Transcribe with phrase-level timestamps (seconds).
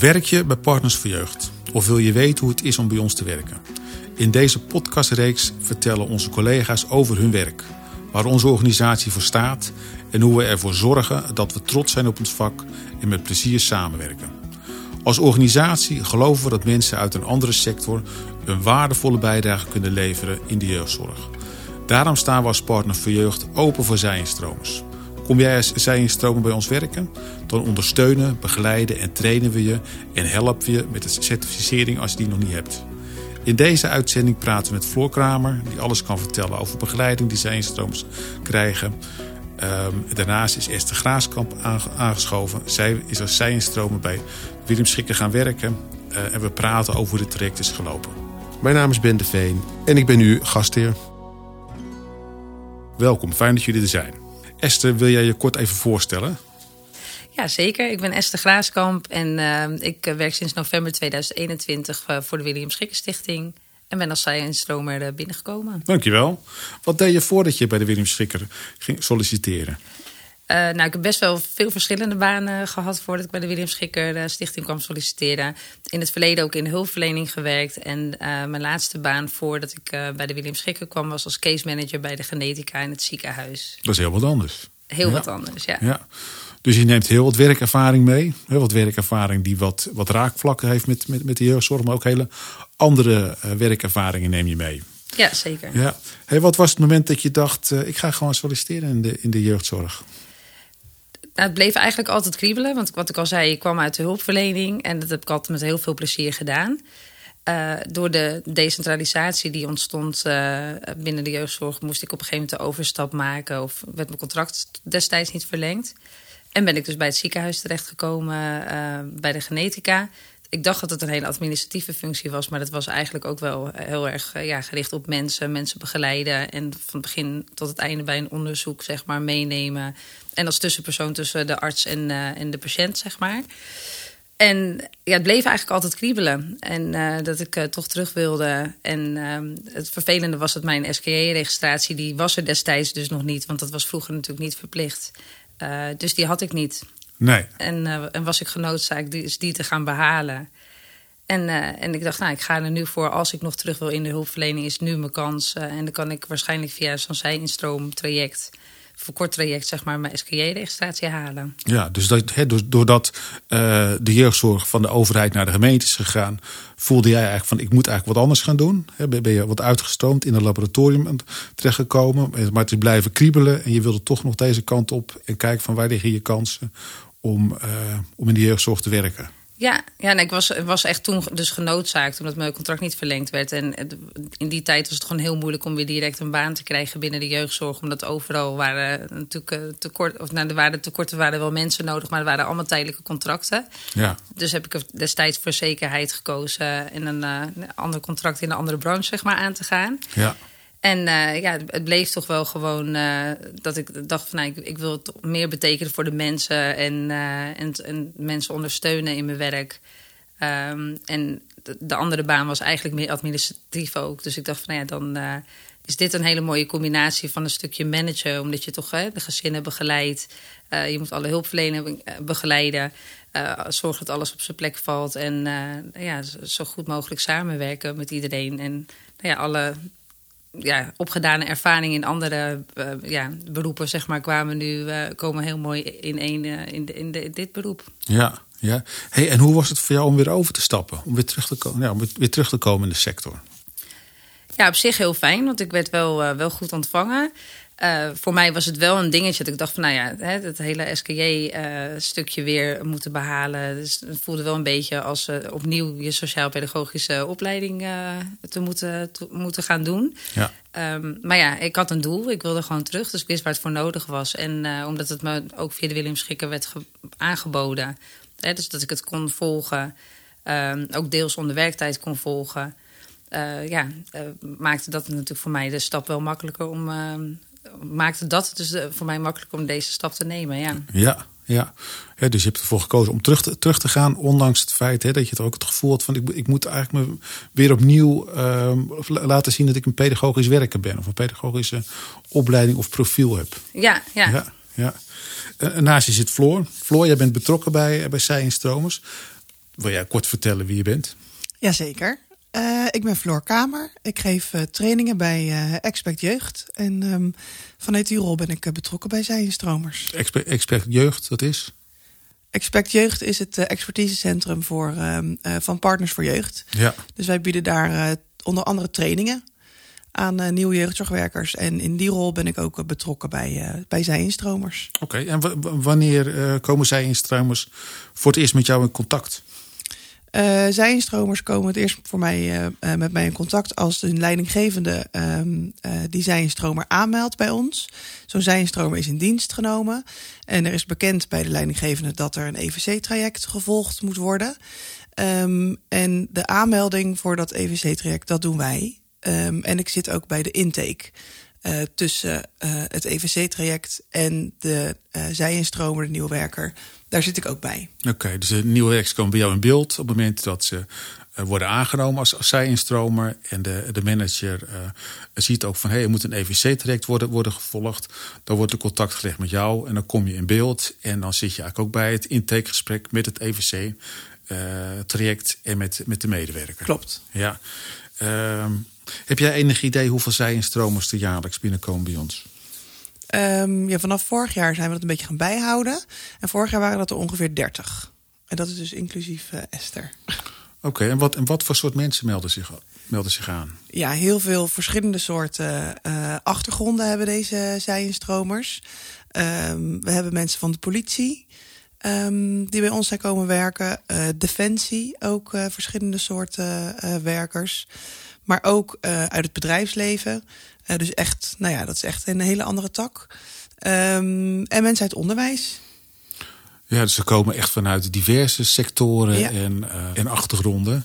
[0.00, 1.50] Werk je bij Partners voor Jeugd?
[1.72, 3.56] Of wil je weten hoe het is om bij ons te werken?
[4.14, 7.64] In deze podcastreeks vertellen onze collega's over hun werk,
[8.12, 9.72] waar onze organisatie voor staat
[10.10, 12.64] en hoe we ervoor zorgen dat we trots zijn op ons vak
[13.00, 14.30] en met plezier samenwerken.
[15.02, 18.02] Als organisatie geloven we dat mensen uit een andere sector
[18.44, 21.28] een waardevolle bijdrage kunnen leveren in de jeugdzorg.
[21.86, 24.82] Daarom staan we als partner voor jeugd open voor zijinstromers.
[25.30, 27.10] Kom jij als zijinstromer bij ons werken?
[27.46, 29.80] Dan ondersteunen, begeleiden en trainen we je
[30.12, 32.84] en helpen we je met de certificering als je die nog niet hebt.
[33.42, 37.38] In deze uitzending praten we met Floor Kramer, die alles kan vertellen over begeleiding die
[37.38, 38.04] zijinstromers
[38.42, 38.94] krijgen.
[39.62, 41.54] Um, daarnaast is Esther Graaskamp
[41.96, 42.60] aangeschoven.
[42.64, 44.20] Zij is als zijinstromer bij
[44.66, 45.76] Willem Schikker gaan werken.
[46.10, 48.10] Uh, en we praten over hoe dit traject is gelopen.
[48.62, 50.94] Mijn naam is Ben de Veen en ik ben nu gastheer.
[52.96, 54.28] Welkom, fijn dat jullie er zijn.
[54.60, 56.38] Esther, wil jij je kort even voorstellen?
[57.30, 57.90] Ja, zeker.
[57.90, 62.70] Ik ben Esther Graaskamp en uh, ik werk sinds november 2021 uh, voor de William
[62.70, 63.54] Schikker Stichting.
[63.88, 65.80] En ben als zij-instromer uh, binnengekomen.
[65.84, 66.42] Dankjewel.
[66.82, 68.46] Wat deed je voordat je bij de William Schikker
[68.78, 69.78] ging solliciteren?
[70.50, 73.66] Uh, nou, ik heb best wel veel verschillende banen gehad voordat ik bij de William
[73.66, 75.56] Schikker uh, Stichting kwam solliciteren.
[75.90, 77.78] In het verleden ook in de hulpverlening gewerkt.
[77.78, 81.66] En uh, mijn laatste baan voordat ik bij de William Schikker kwam was als case
[81.66, 83.78] manager bij de genetica in het ziekenhuis.
[83.82, 84.68] Dat is heel wat anders.
[84.86, 85.12] Heel ja.
[85.12, 85.78] wat anders, ja.
[85.80, 86.06] ja.
[86.60, 88.34] Dus je neemt heel wat werkervaring mee.
[88.46, 91.82] Heel wat werkervaring die wat, wat raakvlakken heeft met, met, met de jeugdzorg.
[91.82, 92.28] Maar ook hele
[92.76, 94.82] andere werkervaringen neem je mee.
[95.16, 95.70] Ja, zeker.
[95.72, 95.96] Ja.
[96.24, 99.30] Hey, wat was het moment dat je dacht, ik ga gewoon solliciteren in de, in
[99.30, 100.04] de jeugdzorg?
[101.34, 102.74] Het bleef eigenlijk altijd kriebelen.
[102.74, 104.82] Want wat ik al zei, ik kwam uit de hulpverlening.
[104.82, 106.80] En dat heb ik altijd met heel veel plezier gedaan.
[107.48, 111.80] Uh, door de decentralisatie die ontstond uh, binnen de jeugdzorg...
[111.80, 113.62] moest ik op een gegeven moment de overstap maken...
[113.62, 115.92] of werd mijn contract destijds niet verlengd.
[116.52, 120.08] En ben ik dus bij het ziekenhuis terechtgekomen, uh, bij de genetica
[120.50, 123.70] ik dacht dat het een hele administratieve functie was, maar dat was eigenlijk ook wel
[123.74, 128.02] heel erg ja, gericht op mensen, mensen begeleiden en van het begin tot het einde
[128.02, 129.96] bij een onderzoek zeg maar meenemen
[130.34, 133.42] en als tussenpersoon tussen de arts en, uh, en de patiënt zeg maar.
[134.36, 136.56] En ja, het bleef eigenlijk altijd kriebelen.
[136.60, 136.92] En
[137.22, 138.72] dat ik toch terug wilde.
[138.82, 141.96] En uh, het vervelende was dat mijn SKE-registratie...
[141.96, 143.46] die was er destijds dus nog niet.
[143.46, 145.10] Want dat was vroeger natuurlijk niet verplicht.
[145.96, 146.82] dus die had ik niet.
[147.20, 147.46] Nee.
[147.56, 150.48] En, uh, en was ik genoodzaakt die, die te gaan behalen.
[151.26, 153.10] En, uh, en ik dacht, nou, ik ga er nu voor.
[153.10, 155.54] Als ik nog terug wil in de hulpverlening, is nu mijn kans.
[155.58, 158.50] Uh, en dan kan ik waarschijnlijk via zo'n zij-instroom traject
[159.00, 161.54] verkort traject, zeg maar, mijn SKJ-registratie halen.
[161.56, 163.12] Ja, dus dat, he, doordat
[163.48, 166.38] uh, de jeugdzorg van de overheid naar de gemeente is gegaan,
[166.76, 168.86] voelde jij eigenlijk van: ik moet eigenlijk wat anders gaan doen?
[168.94, 171.16] He, ben je wat uitgestroomd in een laboratorium
[171.54, 175.36] terechtgekomen, maar het is blijven kriebelen en je wilde toch nog deze kant op en
[175.36, 176.72] kijken van waar liggen je kansen
[177.20, 179.30] om, uh, om in de jeugdzorg te werken?
[179.60, 183.30] Ja, ja nee, ik was, was echt toen dus genoodzaakt omdat mijn contract niet verlengd
[183.30, 183.52] werd.
[183.52, 183.74] En
[184.36, 187.00] in die tijd was het gewoon heel moeilijk om weer direct een baan te krijgen
[187.00, 187.80] binnen de jeugdzorg.
[187.82, 192.10] Omdat overal waren natuurlijk eh, tekort, of nou, er waren tekorten, waren wel mensen nodig,
[192.10, 193.66] maar er waren allemaal tijdelijke contracten.
[193.92, 194.16] Ja.
[194.34, 198.56] Dus heb ik destijds voor zekerheid gekozen en een, uh, een ander contract in een
[198.56, 199.98] andere branche zeg maar, aan te gaan.
[200.14, 200.36] Ja.
[200.80, 204.56] En uh, ja, het bleef toch wel gewoon uh, dat ik dacht van nou, ik,
[204.56, 209.24] ik, wil het meer betekenen voor de mensen en, uh, en, en, mensen ondersteunen in
[209.24, 209.80] mijn werk.
[210.42, 214.22] Um, en de, de, andere baan was eigenlijk meer administratief ook.
[214.22, 215.42] Dus ik dacht van nou ja, dan
[215.84, 219.62] is dit een hele mooie combinatie van een stukje managen, omdat je toch de gezinnen
[219.62, 220.26] begeleidt.
[220.70, 221.92] je moet alle hulpverleners
[222.22, 222.92] begeleiden.
[223.68, 225.44] zorg dat alles op zijn plek valt en
[225.98, 228.58] ja, zo goed mogelijk samenwerken met iedereen.
[228.58, 228.72] En
[229.18, 229.74] nou ja, alle
[230.58, 235.58] ja, opgedane ervaring in andere uh, ja, beroepen, zeg maar, kwamen nu uh, komen heel
[235.58, 237.84] mooi in één uh, in, de, in, de, dit beroep.
[237.98, 238.82] Ja, ja.
[239.10, 241.46] Hey, en hoe was het voor jou om weer over te stappen, om weer terug
[241.46, 243.40] te komen, ja, om weer terug te komen in de sector?
[244.56, 247.32] Ja, op zich heel fijn, want ik werd wel, wel goed ontvangen.
[247.82, 250.40] Uh, voor mij was het wel een dingetje dat ik dacht van nou ja, hè,
[250.40, 253.74] het hele SKJ-stukje uh, weer moeten behalen.
[253.74, 257.86] Dus het voelde wel een beetje als uh, opnieuw je sociaal-pedagogische opleiding
[258.48, 260.16] te, moeten, te moeten gaan doen.
[260.34, 260.52] Ja.
[260.94, 262.30] Um, maar ja, ik had een doel.
[262.30, 263.10] Ik wilde gewoon terug.
[263.10, 264.34] Dus ik wist waar het voor nodig was.
[264.34, 266.72] En omdat het me ook via de Willem Schikker werd
[267.16, 267.98] aangeboden.
[268.40, 269.94] Hè, dus dat ik het kon volgen.
[270.44, 272.74] Um, ook deels onder werktijd kon volgen.
[273.68, 273.86] ja,
[274.40, 277.22] maakte dat natuurlijk voor mij de stap wel makkelijker om ehm,
[277.82, 280.58] maakte dat dus eh, voor mij makkelijk om deze stap te nemen.
[280.58, 281.26] Ja, ja.
[282.16, 282.28] ja.
[282.28, 285.10] dus je hebt ervoor gekozen om terug te, terug te gaan, ondanks het feit hè,
[285.10, 287.16] dat je het ook het gevoel had van ik, ik moet eigenlijk me
[287.52, 288.72] weer opnieuw uh,
[289.06, 291.82] laten zien dat ik een pedagogisch werker ben of een pedagogische
[292.28, 293.56] opleiding of profiel heb.
[293.72, 294.28] Ja, ja.
[294.28, 294.94] ja, ja.
[295.58, 296.66] Uh, naast je zit Floor.
[296.82, 299.02] Floor, jij bent betrokken bij, bij Zij Stromers.
[299.74, 301.16] Wil jij kort vertellen wie je bent?
[301.58, 302.18] Jazeker.
[302.56, 303.92] Uh, ik ben Floor Kamer.
[304.02, 306.64] Ik geef uh, trainingen bij uh, Expert Jeugd.
[306.72, 307.34] En um,
[307.78, 310.12] vanuit die rol ben ik betrokken bij Zijenstromers.
[310.12, 311.74] Expert, Expert Jeugd, dat is?
[312.50, 316.64] Expert Jeugd is het expertisecentrum voor, ehm, van Partners voor Jeugd.
[316.70, 316.94] Ja.
[317.14, 319.44] Dus wij bieden daar onder andere trainingen
[320.10, 321.54] aan nieuwe jeugdzorgwerkers.
[321.54, 324.90] En in die rol ben ik ook betrokken bij, bij Zijinstromers.
[325.00, 327.68] Oké, okay, en wanneer komen Zijinstromers
[328.12, 329.42] voor het eerst met jou in contact?
[330.32, 334.18] Uh, zijinstromers komen het eerst voor mij, uh, uh, met mij in contact als een
[334.18, 335.72] leidinggevende um,
[336.10, 337.88] die zijinstromer aanmeldt bij ons.
[338.26, 340.04] Zo'n zijinstromer is in dienst genomen.
[340.44, 344.56] En er is bekend bij de leidinggevende dat er een EVC-traject gevolgd moet worden.
[345.14, 348.98] Um, en de aanmelding voor dat EVC-traject, dat doen wij.
[349.20, 351.10] Um, en ik zit ook bij de intake.
[351.62, 356.72] Uh, tussen uh, het EVC-traject en de uh, zijinstromer, de nieuwe werker.
[357.08, 357.88] Daar zit ik ook bij.
[357.98, 360.64] Oké, okay, dus de nieuwe werkers komen bij jou in beeld op het moment dat
[360.64, 360.84] ze
[361.34, 363.36] worden aangenomen als, als zijinstromer.
[363.48, 364.68] En de, de manager
[365.34, 368.12] ziet ook van hé, hey, er moet een EVC-traject worden, worden gevolgd.
[368.44, 370.94] Dan wordt er contact gelegd met jou en dan kom je in beeld.
[371.00, 376.20] En dan zit je eigenlijk ook bij het intakegesprek met het EVC-traject en met, met
[376.20, 376.84] de medewerker.
[376.84, 377.22] Klopt.
[377.30, 377.60] Ja.
[378.16, 378.72] Ehm,
[379.24, 382.44] heb jij enig idee hoeveel zijinstromers er jaarlijks binnenkomen bij ons?
[383.34, 386.04] Um, ja, vanaf vorig jaar zijn we dat een beetje gaan bijhouden.
[386.40, 388.12] En vorig jaar waren dat er ongeveer 30.
[388.46, 390.10] En dat is dus inclusief uh, Esther.
[390.26, 390.38] Oké,
[390.82, 392.72] okay, en, wat, en wat voor soort mensen melden zich,
[393.06, 393.78] melden zich aan?
[393.86, 398.82] Ja, heel veel verschillende soorten uh, achtergronden hebben deze zijinstromers.
[399.32, 401.46] Um, we hebben mensen van de politie.
[402.06, 404.00] Um, die bij ons zijn komen werken.
[404.06, 407.86] Uh, Defensie, ook uh, verschillende soorten werkers.
[408.44, 410.44] Maar ook uit het bedrijfsleven.
[410.96, 413.26] dus echt, nou ja, dat is echt een hele andere tak.
[413.86, 415.80] Um, en mensen uit onderwijs.
[416.86, 419.50] Ja, dus ze komen echt vanuit diverse sectoren ja.
[419.50, 419.84] en,
[420.14, 421.04] en achtergronden.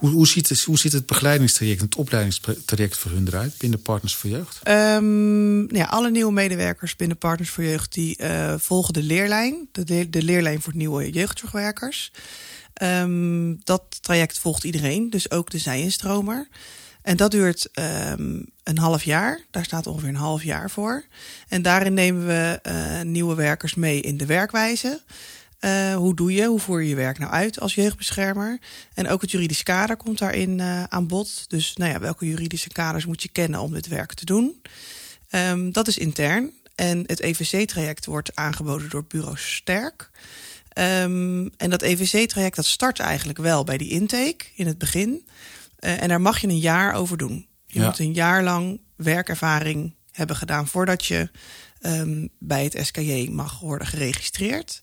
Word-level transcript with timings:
Hoe, 0.00 0.10
hoe, 0.10 0.26
ziet 0.26 0.48
het, 0.48 0.60
hoe 0.60 0.78
ziet 0.78 0.92
het 0.92 1.06
begeleidingstraject, 1.06 1.80
het 1.80 1.94
opleidingstraject 1.94 2.96
voor 2.96 3.10
hun 3.10 3.26
eruit 3.26 3.54
binnen 3.58 3.82
Partners 3.82 4.14
voor 4.14 4.30
Jeugd? 4.30 4.68
Um, 4.68 5.74
ja, 5.74 5.84
alle 5.84 6.10
nieuwe 6.10 6.32
medewerkers 6.32 6.96
binnen 6.96 7.16
Partners 7.16 7.50
voor 7.50 7.64
Jeugd 7.64 7.94
die 7.94 8.18
uh, 8.22 8.54
volgen 8.58 8.92
de 8.92 9.02
leerlijn, 9.02 9.68
de, 9.72 10.10
de 10.10 10.22
leerlijn 10.22 10.62
voor 10.62 10.76
nieuwe 10.76 11.10
jeugdzorgwerkers. 11.10 12.12
Um, 12.82 13.60
dat 13.64 13.98
traject 14.00 14.38
volgt 14.38 14.64
iedereen, 14.64 15.10
dus 15.10 15.30
ook 15.30 15.50
de 15.50 15.58
zijinstromer. 15.58 16.48
En 17.02 17.16
dat 17.16 17.30
duurt 17.30 17.68
um, 17.74 18.46
een 18.62 18.78
half 18.78 19.02
jaar. 19.02 19.40
Daar 19.50 19.64
staat 19.64 19.86
ongeveer 19.86 20.08
een 20.08 20.14
half 20.14 20.42
jaar 20.42 20.70
voor. 20.70 21.04
En 21.48 21.62
daarin 21.62 21.94
nemen 21.94 22.26
we 22.26 22.60
uh, 22.62 23.00
nieuwe 23.00 23.34
werkers 23.34 23.74
mee 23.74 24.00
in 24.00 24.16
de 24.16 24.26
werkwijze. 24.26 25.00
Uh, 25.60 25.94
hoe 25.94 26.14
doe 26.14 26.32
je, 26.32 26.46
hoe 26.46 26.60
voer 26.60 26.82
je 26.82 26.88
je 26.88 26.94
werk 26.94 27.18
nou 27.18 27.32
uit 27.32 27.60
als 27.60 27.74
jeugdbeschermer? 27.74 28.58
En 28.94 29.08
ook 29.08 29.20
het 29.20 29.30
juridisch 29.30 29.62
kader 29.62 29.96
komt 29.96 30.18
daarin 30.18 30.58
uh, 30.58 30.84
aan 30.84 31.06
bod. 31.06 31.44
Dus 31.48 31.76
nou 31.76 31.92
ja, 31.92 32.00
welke 32.00 32.26
juridische 32.26 32.68
kaders 32.68 33.06
moet 33.06 33.22
je 33.22 33.28
kennen 33.28 33.60
om 33.60 33.72
dit 33.72 33.86
werk 33.88 34.14
te 34.14 34.24
doen? 34.24 34.62
Um, 35.30 35.72
dat 35.72 35.88
is 35.88 35.98
intern. 35.98 36.50
En 36.74 37.02
het 37.06 37.20
EVC-traject 37.20 38.06
wordt 38.06 38.36
aangeboden 38.36 38.90
door 38.90 39.04
bureau 39.08 39.36
Sterk. 39.36 40.10
Um, 40.80 41.50
en 41.56 41.70
dat 41.70 41.82
EVC-traject 41.82 42.56
dat 42.56 42.66
start 42.66 42.98
eigenlijk 42.98 43.38
wel 43.38 43.64
bij 43.64 43.78
die 43.78 43.90
intake 43.90 44.44
in 44.54 44.66
het 44.66 44.78
begin. 44.78 45.28
Uh, 45.80 46.02
en 46.02 46.08
daar 46.08 46.20
mag 46.20 46.38
je 46.38 46.46
een 46.46 46.58
jaar 46.58 46.94
over 46.94 47.16
doen. 47.16 47.46
Je 47.66 47.80
ja. 47.80 47.86
moet 47.86 47.98
een 47.98 48.12
jaar 48.12 48.42
lang 48.42 48.80
werkervaring 48.96 49.94
hebben 50.12 50.36
gedaan 50.36 50.68
voordat 50.68 51.06
je 51.06 51.30
um, 51.80 52.28
bij 52.38 52.64
het 52.64 52.86
SKJ 52.86 53.28
mag 53.30 53.60
worden 53.60 53.86
geregistreerd. 53.86 54.82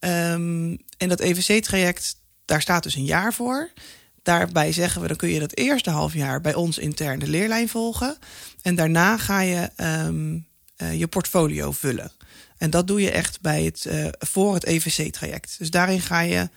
Um, 0.00 0.78
en 0.96 1.08
dat 1.08 1.20
EVC-traject, 1.20 2.16
daar 2.44 2.62
staat 2.62 2.82
dus 2.82 2.94
een 2.94 3.04
jaar 3.04 3.34
voor. 3.34 3.70
Daarbij 4.22 4.72
zeggen 4.72 5.02
we, 5.02 5.08
dan 5.08 5.16
kun 5.16 5.28
je 5.28 5.40
dat 5.40 5.56
eerste 5.56 5.90
half 5.90 6.14
jaar 6.14 6.40
bij 6.40 6.54
ons 6.54 6.78
intern 6.78 7.18
de 7.18 7.28
leerlijn 7.28 7.68
volgen. 7.68 8.16
En 8.62 8.74
daarna 8.74 9.16
ga 9.18 9.40
je 9.40 9.70
um, 9.76 10.46
uh, 10.82 10.98
je 10.98 11.06
portfolio 11.06 11.72
vullen. 11.72 12.12
En 12.62 12.70
dat 12.70 12.86
doe 12.86 13.00
je 13.00 13.10
echt 13.10 13.40
bij 13.40 13.64
het, 13.64 13.84
uh, 13.88 14.06
voor 14.18 14.54
het 14.54 14.64
EVC-traject. 14.64 15.54
Dus 15.58 15.70
daarin 15.70 16.00
ga 16.00 16.20
je 16.20 16.48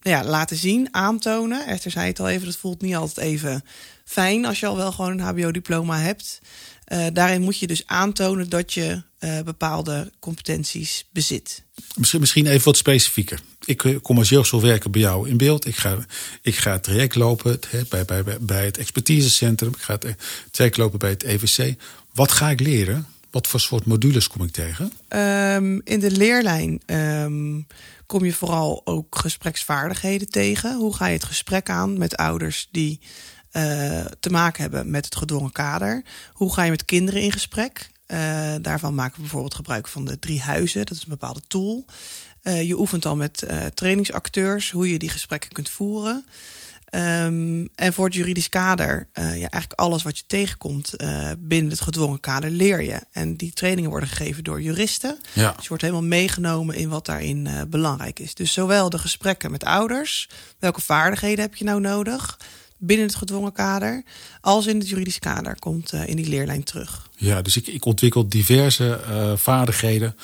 nou 0.00 0.16
ja, 0.16 0.24
laten 0.24 0.56
zien, 0.56 0.88
aantonen. 0.90 1.66
Esther 1.66 1.90
zei 1.90 2.06
het 2.06 2.20
al 2.20 2.28
even, 2.28 2.46
dat 2.46 2.56
voelt 2.56 2.80
niet 2.80 2.94
altijd 2.94 3.26
even 3.26 3.64
fijn 4.04 4.44
als 4.44 4.60
je 4.60 4.66
al 4.66 4.76
wel 4.76 4.92
gewoon 4.92 5.10
een 5.10 5.20
HBO-diploma 5.20 5.98
hebt. 5.98 6.40
Uh, 6.88 7.06
daarin 7.12 7.42
moet 7.42 7.58
je 7.58 7.66
dus 7.66 7.86
aantonen 7.86 8.48
dat 8.48 8.72
je 8.72 9.02
uh, 9.20 9.40
bepaalde 9.40 10.12
competenties 10.18 11.04
bezit. 11.12 11.62
Misschien, 11.94 12.20
misschien 12.20 12.46
even 12.46 12.64
wat 12.64 12.76
specifieker. 12.76 13.40
Ik 13.64 13.98
kom 14.02 14.18
als 14.18 14.28
jeugdzorgwerker 14.28 14.90
bij 14.90 15.00
jou 15.00 15.28
in 15.28 15.36
beeld. 15.36 15.66
Ik 15.66 15.76
ga, 15.76 15.98
ik 16.40 16.56
ga 16.56 16.72
het 16.72 16.82
traject 16.82 17.14
lopen 17.14 17.60
bij, 17.88 18.04
bij, 18.04 18.24
bij 18.40 18.64
het 18.64 18.78
expertisecentrum. 18.78 19.70
Ik 19.70 19.82
ga 19.82 19.98
het 19.98 20.14
traject 20.50 20.76
lopen 20.76 20.98
bij 20.98 21.10
het 21.10 21.22
EVC. 21.22 21.74
Wat 22.12 22.32
ga 22.32 22.50
ik 22.50 22.60
leren? 22.60 23.06
Wat 23.32 23.46
voor 23.46 23.60
soort 23.60 23.86
modules 23.86 24.28
kom 24.28 24.42
ik 24.42 24.50
tegen? 24.50 24.84
Um, 24.84 25.80
in 25.84 26.00
de 26.00 26.10
leerlijn 26.10 26.80
um, 26.86 27.66
kom 28.06 28.24
je 28.24 28.32
vooral 28.32 28.80
ook 28.84 29.16
gespreksvaardigheden 29.16 30.28
tegen. 30.28 30.76
Hoe 30.76 30.94
ga 30.94 31.06
je 31.06 31.12
het 31.12 31.24
gesprek 31.24 31.70
aan 31.70 31.98
met 31.98 32.16
ouders 32.16 32.68
die 32.70 33.00
uh, 33.52 34.04
te 34.20 34.30
maken 34.30 34.62
hebben 34.62 34.90
met 34.90 35.04
het 35.04 35.16
gedwongen 35.16 35.52
kader? 35.52 36.02
Hoe 36.32 36.52
ga 36.52 36.62
je 36.62 36.70
met 36.70 36.84
kinderen 36.84 37.22
in 37.22 37.32
gesprek? 37.32 37.90
Uh, 38.06 38.18
daarvan 38.60 38.94
maken 38.94 39.14
we 39.14 39.20
bijvoorbeeld 39.20 39.54
gebruik 39.54 39.88
van 39.88 40.04
de 40.04 40.18
drie 40.18 40.40
huizen. 40.40 40.86
Dat 40.86 40.96
is 40.96 41.02
een 41.02 41.08
bepaalde 41.08 41.42
tool. 41.48 41.84
Uh, 42.42 42.62
je 42.62 42.78
oefent 42.78 43.06
al 43.06 43.16
met 43.16 43.46
trainingsacteurs 43.74 44.70
hoe 44.70 44.90
je 44.90 44.98
die 44.98 45.08
gesprekken 45.08 45.52
kunt 45.52 45.68
voeren. 45.68 46.24
Um, 46.94 47.68
en 47.74 47.92
voor 47.92 48.04
het 48.04 48.14
juridisch 48.14 48.48
kader, 48.48 49.08
uh, 49.14 49.24
ja, 49.24 49.48
eigenlijk 49.48 49.72
alles 49.72 50.02
wat 50.02 50.18
je 50.18 50.24
tegenkomt 50.26 50.94
uh, 50.96 51.30
binnen 51.38 51.70
het 51.70 51.80
gedwongen 51.80 52.20
kader 52.20 52.50
leer 52.50 52.82
je. 52.82 53.00
En 53.12 53.36
die 53.36 53.52
trainingen 53.52 53.90
worden 53.90 54.08
gegeven 54.08 54.44
door 54.44 54.62
juristen. 54.62 55.18
Ja. 55.32 55.52
Dus 55.52 55.62
je 55.62 55.68
wordt 55.68 55.82
helemaal 55.82 56.04
meegenomen 56.04 56.74
in 56.74 56.88
wat 56.88 57.06
daarin 57.06 57.46
uh, 57.46 57.60
belangrijk 57.68 58.18
is. 58.18 58.34
Dus 58.34 58.52
zowel 58.52 58.90
de 58.90 58.98
gesprekken 58.98 59.50
met 59.50 59.64
ouders, 59.64 60.28
welke 60.58 60.80
vaardigheden 60.80 61.44
heb 61.44 61.54
je 61.54 61.64
nou 61.64 61.80
nodig 61.80 62.38
binnen 62.78 63.06
het 63.06 63.16
gedwongen 63.16 63.52
kader, 63.52 64.02
als 64.40 64.66
in 64.66 64.78
het 64.78 64.88
juridisch 64.88 65.18
kader 65.18 65.58
komt 65.58 65.92
in 65.92 66.16
die 66.16 66.28
leerlijn 66.28 66.64
terug. 66.64 67.08
Ja, 67.16 67.42
dus 67.42 67.56
ik, 67.56 67.66
ik 67.66 67.84
ontwikkel 67.84 68.28
diverse 68.28 69.00
vaardigheden 69.36 70.16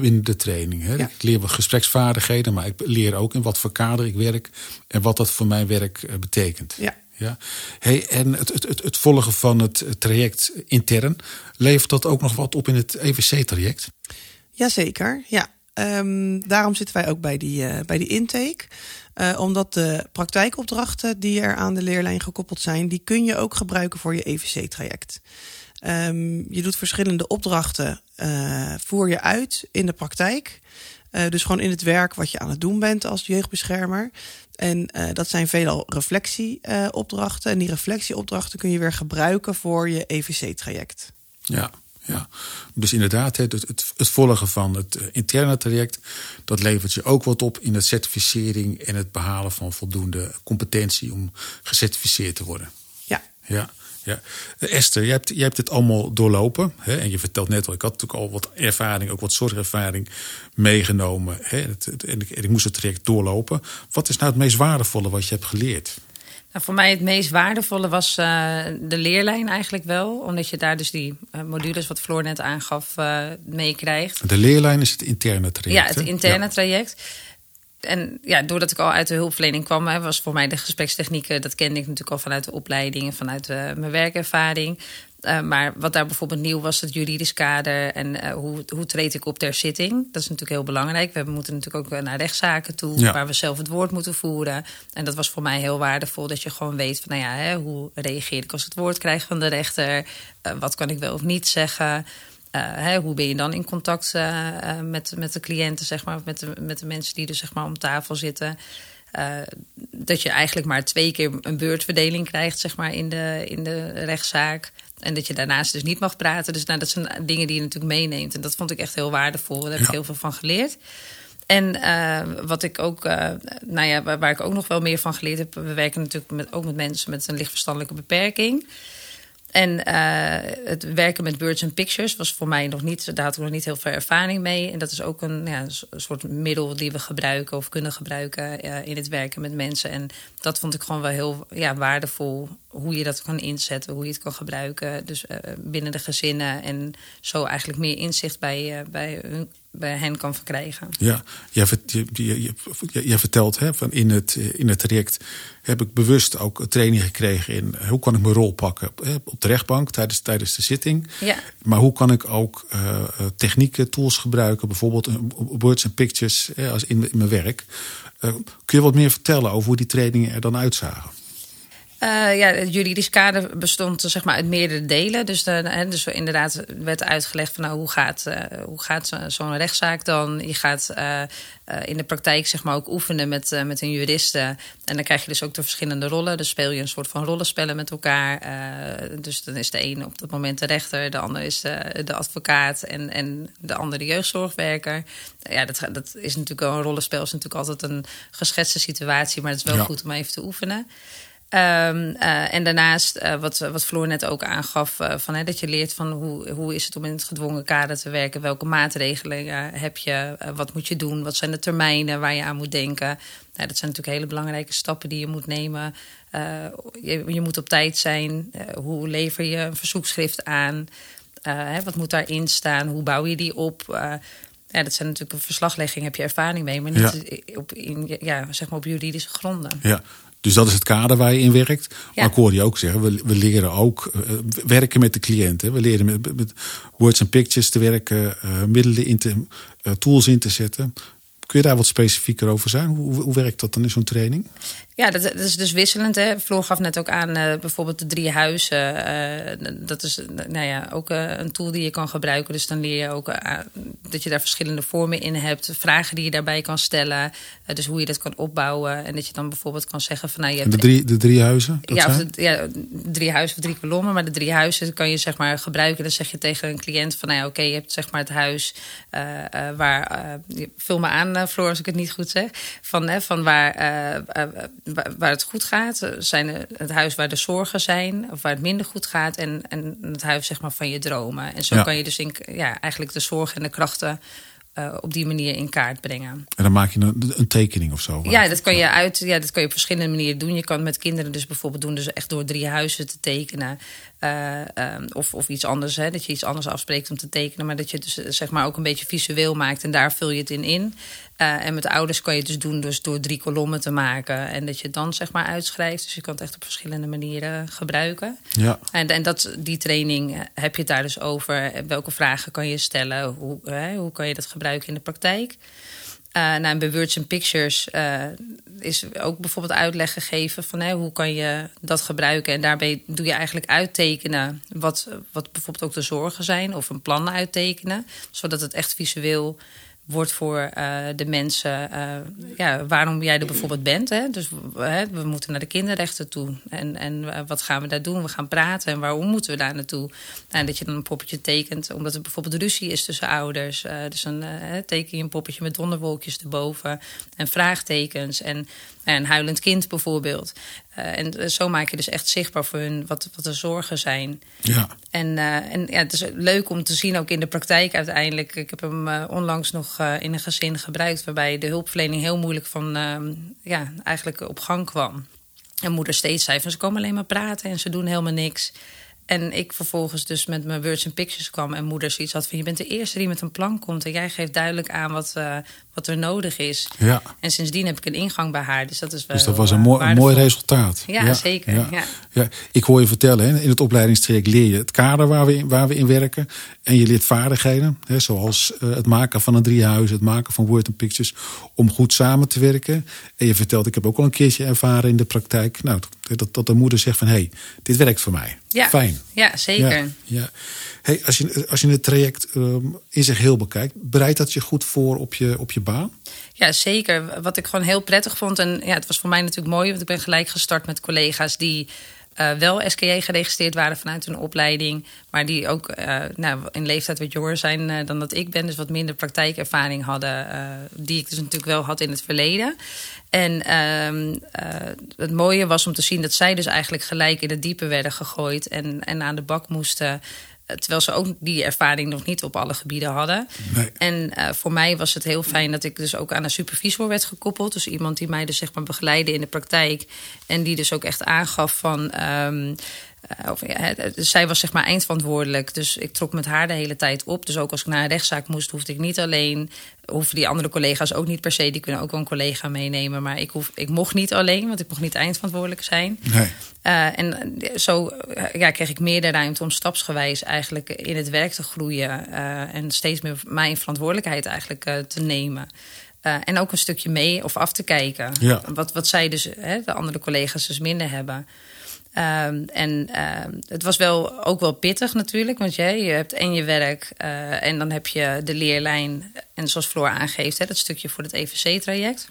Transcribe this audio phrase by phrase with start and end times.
[0.00, 0.82] binnen de training.
[0.82, 0.94] Hè.
[0.94, 1.08] Ja.
[1.08, 4.50] Ik leer wat gespreksvaardigheden, maar ik leer ook in wat voor kader ik werk
[4.86, 6.74] en wat dat voor mijn werk uh, betekent.
[6.78, 6.96] Ja.
[7.16, 7.36] Ja.
[7.78, 11.16] Hey, en het, het, het volgen van het traject intern,
[11.56, 13.90] levert dat ook nog wat op in het EVC-traject?
[14.50, 15.48] Jazeker, ja.
[15.74, 18.64] Um, daarom zitten wij ook bij die, uh, bij die intake.
[19.14, 23.54] Uh, omdat de praktijkopdrachten die er aan de leerlijn gekoppeld zijn, die kun je ook
[23.54, 25.20] gebruiken voor je EVC-traject.
[25.86, 30.60] Um, je doet verschillende opdrachten, uh, voer je uit in de praktijk.
[31.12, 34.10] Uh, dus gewoon in het werk wat je aan het doen bent als jeugdbeschermer.
[34.54, 37.50] En uh, dat zijn veelal reflectieopdrachten.
[37.50, 41.12] en die reflectieopdrachten kun je weer gebruiken voor je EVC-traject.
[41.42, 41.70] Ja,
[42.02, 42.28] ja.
[42.74, 45.98] Dus inderdaad, het, het, het volgen van het interne traject,
[46.44, 51.12] dat levert je ook wat op in de certificering en het behalen van voldoende competentie
[51.12, 51.32] om
[51.62, 52.70] gecertificeerd te worden.
[53.04, 53.22] Ja.
[53.46, 53.70] Ja.
[54.02, 54.20] Ja.
[54.58, 56.72] Esther, jij hebt, jij hebt het allemaal doorlopen.
[56.78, 56.98] Hè?
[56.98, 60.08] En je vertelt net al, ik had natuurlijk al wat ervaring, ook wat zorgervaring
[60.54, 61.38] meegenomen.
[61.40, 61.60] Hè?
[62.06, 63.62] en, ik, moest het traject doorlopen.
[63.90, 65.98] Wat is nou het meest waardevolle wat je hebt geleerd?
[66.52, 70.18] Nou, voor mij het meest waardevolle was uh, de leerlijn eigenlijk wel.
[70.18, 74.28] Omdat je daar dus die uh, modules, wat Floor net aangaf, uh, meekrijgt.
[74.28, 75.88] De leerlijn is het interne traject.
[75.88, 77.02] Ja, het interne traject
[77.80, 81.40] en ja, doordat ik al uit de hulpverlening kwam, hè, was voor mij de gesprekstechnieken,
[81.40, 84.78] dat kende ik natuurlijk al vanuit de opleiding en vanuit uh, mijn werkervaring.
[85.20, 89.14] Uh, maar wat daar bijvoorbeeld nieuw was, het juridisch kader en uh, hoe, hoe treed
[89.14, 90.12] ik op ter zitting.
[90.12, 91.12] Dat is natuurlijk heel belangrijk.
[91.12, 93.12] We moeten natuurlijk ook naar rechtszaken toe, ja.
[93.12, 94.64] waar we zelf het woord moeten voeren.
[94.92, 97.56] En dat was voor mij heel waardevol, dat je gewoon weet van, nou ja, hè,
[97.56, 100.06] hoe reageer ik als ik het woord krijg van de rechter?
[100.58, 102.06] wat kan ik wel of niet zeggen?
[102.56, 106.04] Uh, hè, hoe ben je dan in contact uh, uh, met, met de cliënten, zeg
[106.04, 108.58] maar, met de, met de mensen die er zeg maar, om tafel zitten?
[109.90, 113.90] dat je eigenlijk maar twee keer een beurtverdeling krijgt zeg maar, in, de, in de
[113.90, 114.72] rechtszaak.
[114.98, 116.52] En dat je daarnaast dus niet mag praten.
[116.52, 118.34] Dus nou, dat zijn dingen die je natuurlijk meeneemt.
[118.34, 119.60] En dat vond ik echt heel waardevol.
[119.60, 120.76] Daar heb ik heel veel van geleerd.
[121.46, 121.80] En
[122.46, 123.04] wat ik ook,
[123.66, 126.32] nou ja, waar, waar, ik ook nog wel meer van geleerd heb, we werken natuurlijk
[126.32, 128.66] met, ook met mensen met een lichtverstandelijke beperking.
[129.50, 133.50] En uh, het werken met birds and pictures was voor mij nog niet, daar nog
[133.50, 134.70] niet heel veel ervaring mee.
[134.70, 138.66] En dat is ook een, ja, een soort middel die we gebruiken of kunnen gebruiken
[138.66, 139.90] uh, in het werken met mensen.
[139.90, 140.08] En
[140.40, 142.48] dat vond ik gewoon wel heel ja, waardevol.
[142.66, 145.06] Hoe je dat kan inzetten, hoe je het kan gebruiken.
[145.06, 146.62] Dus uh, binnen de gezinnen.
[146.62, 150.88] En zo eigenlijk meer inzicht bij, bij hun bij hen kan verkrijgen.
[150.98, 152.52] Ja, jij, je, je,
[152.92, 155.24] jij vertelt hè, van in het, in het traject
[155.62, 159.40] heb ik bewust ook training gekregen in hoe kan ik mijn rol pakken hè, op
[159.40, 161.08] de rechtbank tijdens, tijdens de zitting.
[161.20, 161.36] Ja.
[161.62, 163.04] Maar hoe kan ik ook uh,
[163.36, 167.64] technieken, tools gebruiken, bijvoorbeeld words and pictures hè, als in, in, mijn werk.
[168.20, 168.34] Uh,
[168.64, 171.10] kun je wat meer vertellen over hoe die trainingen er dan uitzagen?
[172.02, 175.26] Uh, ja, het juridisch kader bestond zeg maar, uit meerdere delen.
[175.26, 179.56] Dus, de, hè, dus inderdaad werd uitgelegd van nou, hoe gaat, uh, hoe gaat zo'n
[179.56, 180.40] rechtszaak dan.
[180.46, 181.22] Je gaat uh,
[181.84, 184.56] in de praktijk zeg maar, ook oefenen met, met een juriste.
[184.84, 186.36] En dan krijg je dus ook de verschillende rollen.
[186.36, 188.40] Dus speel je een soort van rollenspellen met elkaar.
[189.20, 192.14] dus dan is de een op dat moment de rechter, de ander is de, de
[192.14, 195.02] advocaat en, en de andere de jeugdzorgwerker.
[195.42, 199.50] Ja, dat, dat is natuurlijk wel een rollenspel, is natuurlijk altijd een geschetste situatie, maar
[199.50, 199.84] het is wel ja.
[199.84, 200.86] goed om even te oefenen.
[201.54, 205.60] Um, uh, en daarnaast, uh, wat, wat Floor net ook aangaf, uh, van, hè, dat
[205.60, 208.64] je leert van hoe, hoe is het om in het gedwongen kader te werken, welke
[208.64, 212.72] maatregelen heb je, wat moet je doen, wat zijn de termijnen waar je aan moet
[212.72, 213.06] denken.
[213.06, 215.94] Nou, dat zijn natuurlijk hele belangrijke stappen die je moet nemen.
[217.02, 220.88] Je, je, moet op tijd zijn, hoe lever je een verzoekschrift aan,
[221.42, 223.82] hè, wat moet daarin staan, hoe bouw je die op.
[224.68, 227.56] ja, dat zijn natuurlijk een verslaglegging, heb je ervaring mee, maar niet ja.
[227.56, 229.80] op, in, ja, zeg maar op juridische gronden.
[229.82, 230.02] Ja,
[230.40, 231.94] dus dat is het kader waar je in werkt.
[232.14, 234.22] Maar ik hoor je ook zeggen, we, we leren ook uh,
[234.66, 235.62] werken met de cliënt.
[235.62, 235.70] Hè.
[235.70, 236.52] We leren met, met,
[236.96, 239.34] words and pictures te werken, uh, middelen in te,
[239.82, 240.94] uh, tools in te zetten.
[241.46, 242.86] Kun je daar wat specifieker over zijn?
[242.86, 244.46] Hoe, hoe werkt dat dan in zo'n training?
[244.94, 246.14] Ja, dat, dat, is dus wisselend.
[246.14, 246.40] Hè.
[246.40, 248.94] Floor gaf net ook aan uh, bijvoorbeeld de drie huizen.
[249.60, 252.52] Uh, dat is nou ja, ook uh, een tool die je kan gebruiken.
[252.52, 253.32] Dus dan leer je ook
[254.10, 255.70] dat je daar verschillende vormen in hebt.
[255.78, 257.32] Vragen die je daarbij kan stellen.
[257.74, 259.04] dus hoe je dat kan opbouwen.
[259.04, 260.40] En dat je dan bijvoorbeeld kan zeggen van...
[260.40, 261.80] Nou, je hebt, de, drie, de drie huizen?
[261.82, 264.14] Ja, de, ja, drie huizen of drie kolommen.
[264.14, 266.02] Maar de drie huizen kan je zeg maar gebruiken.
[266.02, 267.28] Dan zeg je tegen een cliënt van...
[267.28, 268.74] Nou ja, oké, je hebt zeg maar het huis
[269.76, 270.40] waar...
[270.76, 272.50] vul me aan, Floor, als ik het niet goed zeg.
[272.80, 273.74] Van, van waar
[275.18, 278.60] waar het goed gaat, eh, zijn het huis waar de zorgen zijn, of waar het
[278.60, 281.54] minder goed gaat, en, en het huis zeg maar, van je dromen.
[281.54, 281.82] En zo ja.
[281.82, 284.20] kan je dus in, ja, eigenlijk de zorgen en de krachten
[284.80, 286.46] uh, op die manier in kaart brengen.
[286.56, 288.20] En dan maak je een, een tekening of zo?
[288.22, 289.18] Ja, dat kan je uit.
[289.18, 290.54] Ja, dat kan je op verschillende manieren doen.
[290.54, 293.78] Je kan met kinderen dus bijvoorbeeld doen, dus echt door drie huizen te tekenen.
[294.20, 297.66] Uh, um, of, of iets anders, hè, dat je iets anders afspreekt om te tekenen.
[297.66, 300.30] Maar dat je het dus zeg maar ook een beetje visueel maakt en daar vul
[300.30, 300.94] je het in in.
[301.40, 304.48] Uh, en met ouders kan je het dus doen dus door drie kolommen te maken.
[304.48, 306.04] En dat je het dan zeg maar uitschrijft.
[306.04, 308.38] Dus je kan het echt op verschillende manieren gebruiken.
[308.50, 308.78] Ja.
[308.92, 311.72] En, en dat, die training heb je het daar dus over.
[311.86, 313.34] Welke vragen kan je stellen?
[313.38, 315.56] Hoe, hè, hoe kan je dat gebruiken in de praktijk?
[316.36, 318.24] Uh, nou, bij Words and Pictures uh,
[318.78, 322.54] is ook bijvoorbeeld uitleg gegeven van hè, hoe kan je dat gebruiken.
[322.54, 327.02] En daarbij doe je eigenlijk uittekenen wat, wat bijvoorbeeld ook de zorgen zijn, of een
[327.02, 329.58] plan uittekenen, zodat het echt visueel
[330.10, 332.16] wordt voor uh, de mensen uh,
[332.56, 334.08] ja, waarom jij er bijvoorbeeld bent.
[334.08, 334.28] Hè?
[334.30, 336.54] Dus hè, we moeten naar de kinderrechten toe.
[336.68, 338.22] En, en wat gaan we daar doen?
[338.22, 338.92] We gaan praten.
[338.92, 340.10] En waarom moeten we daar naartoe?
[340.48, 343.84] En dat je dan een poppetje tekent, omdat er bijvoorbeeld ruzie is tussen ouders.
[344.08, 344.44] Dus dan
[344.86, 347.00] teken je een poppetje met donderwolkjes erboven
[347.36, 348.42] en vraagtekens.
[348.42, 348.68] En
[349.04, 350.52] een huilend kind bijvoorbeeld.
[350.98, 354.42] Uh, en zo maak je dus echt zichtbaar voor hun wat, wat de zorgen zijn.
[354.60, 354.88] Ja.
[355.10, 358.56] En, uh, en ja, het is leuk om te zien ook in de praktijk uiteindelijk.
[358.56, 361.24] Ik heb hem uh, onlangs nog in een gezin gebruikt...
[361.24, 365.26] waarbij de hulpverlening heel moeilijk van, ehm, ja, eigenlijk op gang kwam.
[365.82, 368.72] En moeder steeds zei van ze komen alleen maar praten en ze doen helemaal niks.
[369.30, 372.58] En ik vervolgens dus met mijn words and pictures kwam en moeder zoiets had van
[372.58, 375.34] je bent de eerste die met een plan komt en jij geeft duidelijk aan wat,
[375.36, 375.56] uh,
[376.00, 376.88] wat er nodig is.
[376.98, 377.22] Ja.
[377.40, 379.36] En sindsdien heb ik een ingang bij haar, dus dat is wel.
[379.36, 381.04] Dus dat was een, mooi, een mooi resultaat.
[381.06, 381.74] Ja, ja zeker.
[381.74, 381.88] Ja.
[381.90, 382.04] Ja.
[382.32, 382.48] Ja.
[382.72, 385.68] Ik hoor je vertellen, hè, in het opleidingstraject leer je het kader waar we in,
[385.68, 386.48] waar we in werken
[386.82, 390.66] en je leert vaardigheden, hè, zoals uh, het maken van een driehuis, het maken van
[390.66, 391.34] word and pictures,
[391.74, 393.06] om goed samen te werken.
[393.36, 395.98] En je vertelt, ik heb ook al een keertje ervaren in de praktijk, nou,
[396.36, 397.50] dat, dat de moeder zegt van hé, hey,
[397.82, 398.58] dit werkt voor mij.
[398.68, 398.88] Ja.
[398.88, 399.18] Fijn.
[399.32, 399.96] Ja, zeker.
[399.96, 400.50] Ja, ja.
[401.02, 404.60] Hey, als, je, als je het traject um, in zich heel bekijkt, bereidt dat je
[404.60, 405.80] goed voor op je, op je
[406.52, 407.42] Ja, zeker.
[407.42, 408.58] Wat ik gewoon heel prettig vond.
[408.58, 411.56] En ja, het was voor mij natuurlijk mooi, want ik ben gelijk gestart met collega's
[411.56, 411.88] die
[412.40, 415.04] uh, wel SKJ geregistreerd waren vanuit hun opleiding.
[415.30, 418.66] Maar die ook uh, nou, in leeftijd wat jonger zijn uh, dan dat ik ben.
[418.66, 420.46] Dus wat minder praktijkervaring hadden.
[420.90, 422.76] die ik dus natuurlijk wel had in het verleden.
[423.30, 424.36] En ehm,
[425.16, 428.12] het mooie was om te zien dat zij dus eigenlijk gelijk in het diepe werden
[428.12, 428.68] gegooid.
[428.68, 430.22] En, en aan de bak moesten.
[430.76, 433.48] Terwijl ze ook die ervaring nog niet op alle gebieden hadden.
[433.74, 433.90] Nee.
[433.96, 437.08] En uh, voor mij was het heel fijn dat ik dus ook aan een supervisor
[437.08, 437.72] werd gekoppeld.
[437.72, 440.06] Dus iemand die mij dus zeg maar begeleidde in de praktijk.
[440.46, 442.22] En die dus ook echt aangaf van.
[442.22, 442.74] Um, uh,
[443.50, 445.74] of, ja, zij was zeg maar eindverantwoordelijk.
[445.74, 447.46] Dus ik trok met haar de hele tijd op.
[447.46, 449.70] Dus ook als ik naar een rechtszaak moest, hoefde ik niet alleen.
[450.04, 451.70] Hoeven die andere collega's ook niet per se.
[451.70, 453.22] Die kunnen ook wel een collega meenemen.
[453.22, 456.18] Maar ik, hoef, ik mocht niet alleen, want ik mocht niet eindverantwoordelijk zijn.
[456.32, 456.48] Nee.
[456.86, 458.10] Uh, en zo
[458.52, 462.26] ja, kreeg ik meer de ruimte om stapsgewijs eigenlijk in het werk te groeien.
[462.30, 465.68] Uh, en steeds meer mijn verantwoordelijkheid eigenlijk uh, te nemen.
[466.22, 468.32] Uh, en ook een stukje mee of af te kijken.
[468.40, 468.62] Ja.
[468.74, 471.46] Wat, wat zij dus, hè, de andere collega's dus minder hebben.
[472.14, 476.54] Um, en uh, het was wel ook wel pittig natuurlijk, want je, je hebt en
[476.54, 479.32] je werk uh, en dan heb je de leerlijn.
[479.54, 482.28] En zoals Floor aangeeft, hè, dat stukje voor het EVC-traject.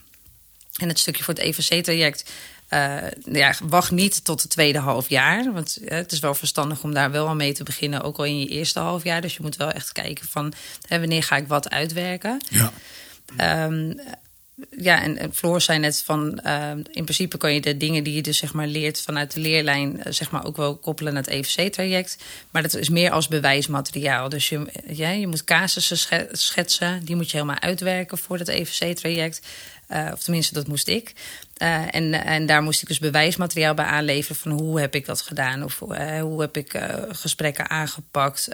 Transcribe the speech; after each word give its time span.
En 0.78 0.88
het 0.88 1.00
stukje 1.00 1.24
voor 1.24 1.34
het 1.34 1.44
EVC-traject, 1.44 2.32
uh, 2.70 2.98
ja, 3.24 3.54
wacht 3.64 3.92
niet 3.92 4.26
tot 4.26 4.42
het 4.42 4.52
tweede 4.52 4.80
half 4.80 5.10
jaar. 5.10 5.54
Want 5.54 5.78
het 5.86 6.12
is 6.12 6.20
wel 6.20 6.36
verstandig 6.36 6.84
om 6.84 6.94
daar 6.94 7.12
wel 7.12 7.28
al 7.28 7.36
mee 7.36 7.54
te 7.54 7.64
beginnen, 7.64 8.02
ook 8.02 8.18
al 8.18 8.26
in 8.26 8.40
je 8.40 8.48
eerste 8.48 8.80
half 8.80 9.04
jaar. 9.04 9.22
Dus 9.22 9.36
je 9.36 9.42
moet 9.42 9.56
wel 9.56 9.72
echt 9.72 9.92
kijken 9.92 10.28
van 10.28 10.54
hè, 10.88 11.00
wanneer 11.00 11.24
ga 11.24 11.36
ik 11.38 11.48
wat 11.48 11.70
uitwerken. 11.70 12.42
Ja. 12.50 12.72
Um, 13.66 14.00
ja, 14.70 15.02
en, 15.02 15.18
en 15.18 15.34
Floor 15.34 15.62
zei 15.62 15.80
net 15.80 16.04
van, 16.06 16.40
uh, 16.46 16.72
in 16.72 17.04
principe 17.04 17.38
kan 17.38 17.54
je 17.54 17.62
de 17.62 17.78
dingen 17.78 18.04
die 18.04 18.14
je 18.14 18.22
dus 18.22 18.38
zeg 18.38 18.54
maar 18.54 18.68
leert 18.68 19.02
vanuit 19.02 19.34
de 19.34 19.40
leerlijn, 19.40 19.96
uh, 19.96 20.04
zeg 20.10 20.32
maar 20.32 20.46
ook 20.46 20.58
wel 20.58 20.78
koppelen 20.78 21.14
naar 21.14 21.24
het 21.24 21.32
EVC-traject. 21.32 22.18
Maar 22.52 22.62
dat 22.62 22.76
is 22.76 22.90
meer 22.90 23.12
als 23.12 23.28
bewijsmateriaal. 23.28 24.30
Dus 24.30 24.50
je, 24.50 24.66
ja, 24.88 25.10
je 25.10 25.28
moet 25.28 25.44
casussen 25.44 26.28
schetsen, 26.32 27.06
die 27.06 27.16
moet 27.16 27.32
je 27.32 27.38
helemaal 27.38 27.60
uitwerken 27.60 28.18
voor 28.18 28.38
het 28.38 28.48
EVC-traject. 28.48 29.48
Uh, 29.92 30.10
of 30.14 30.24
tenminste, 30.24 30.54
dat 30.54 30.68
moest 30.68 30.88
ik. 30.88 31.14
En, 31.58 32.14
en 32.14 32.46
daar 32.46 32.64
moest 32.64 32.82
ik 32.82 32.88
dus 32.88 33.00
bewijsmateriaal 33.00 33.74
bij 33.74 33.86
aanleveren 33.86 34.36
van 34.36 34.52
hoe 34.52 34.80
heb 34.80 34.96
ik 34.96 35.06
dat 35.06 35.22
gedaan? 35.22 35.64
Of 35.64 35.80
hoe 36.20 36.42
heb 36.42 36.58
ik 36.58 36.82
gesprekken 37.10 37.70
aangepakt? 37.70 38.50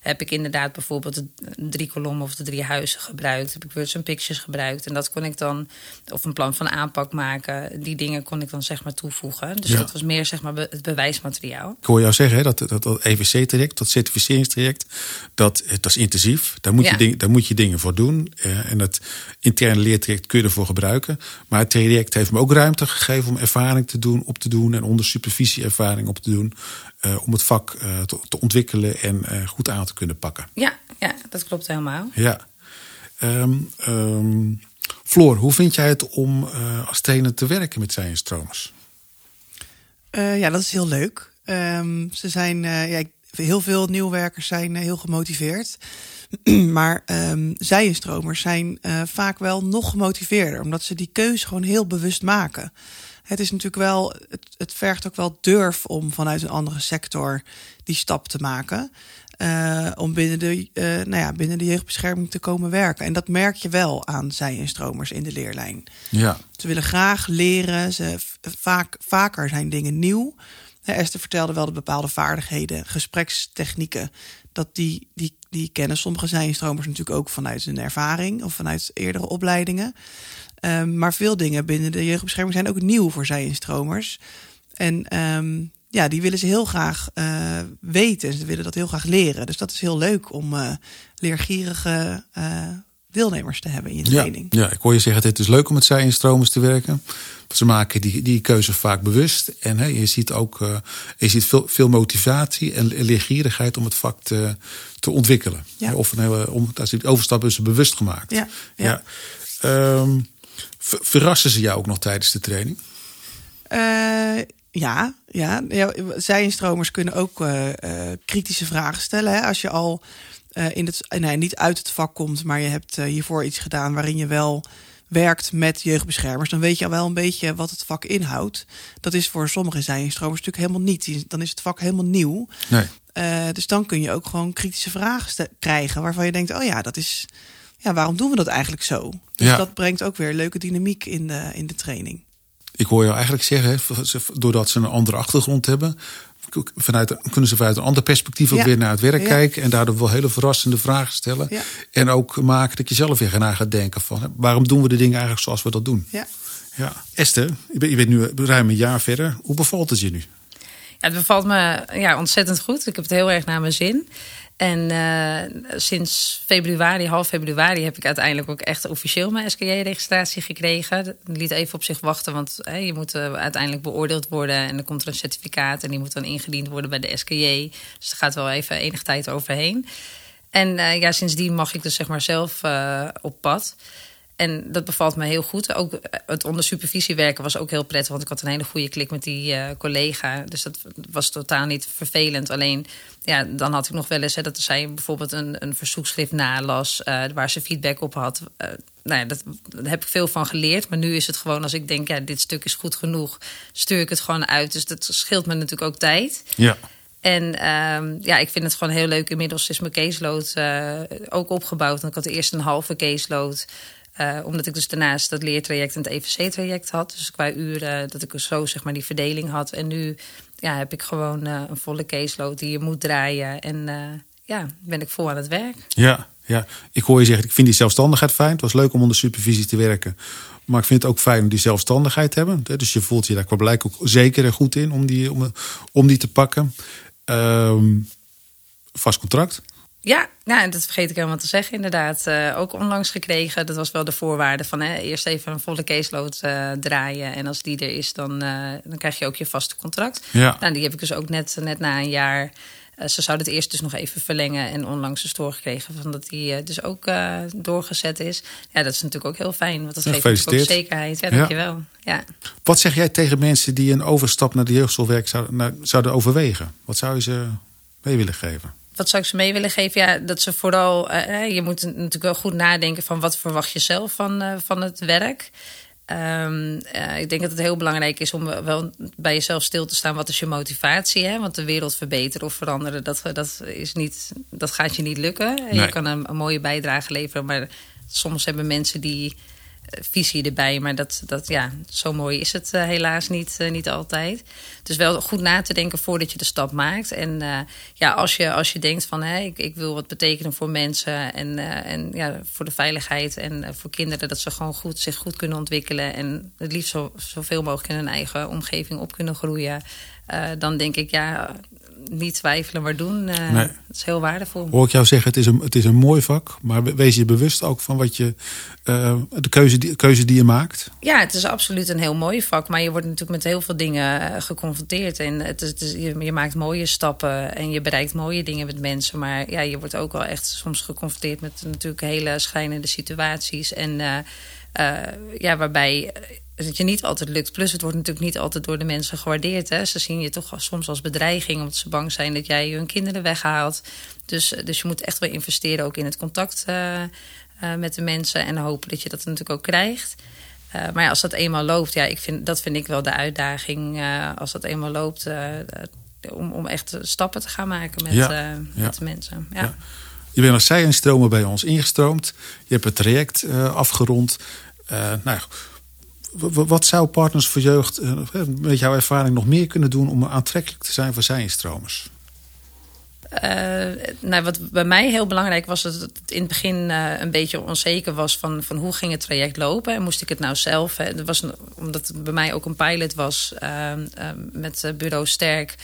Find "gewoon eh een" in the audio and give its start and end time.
221.02-221.76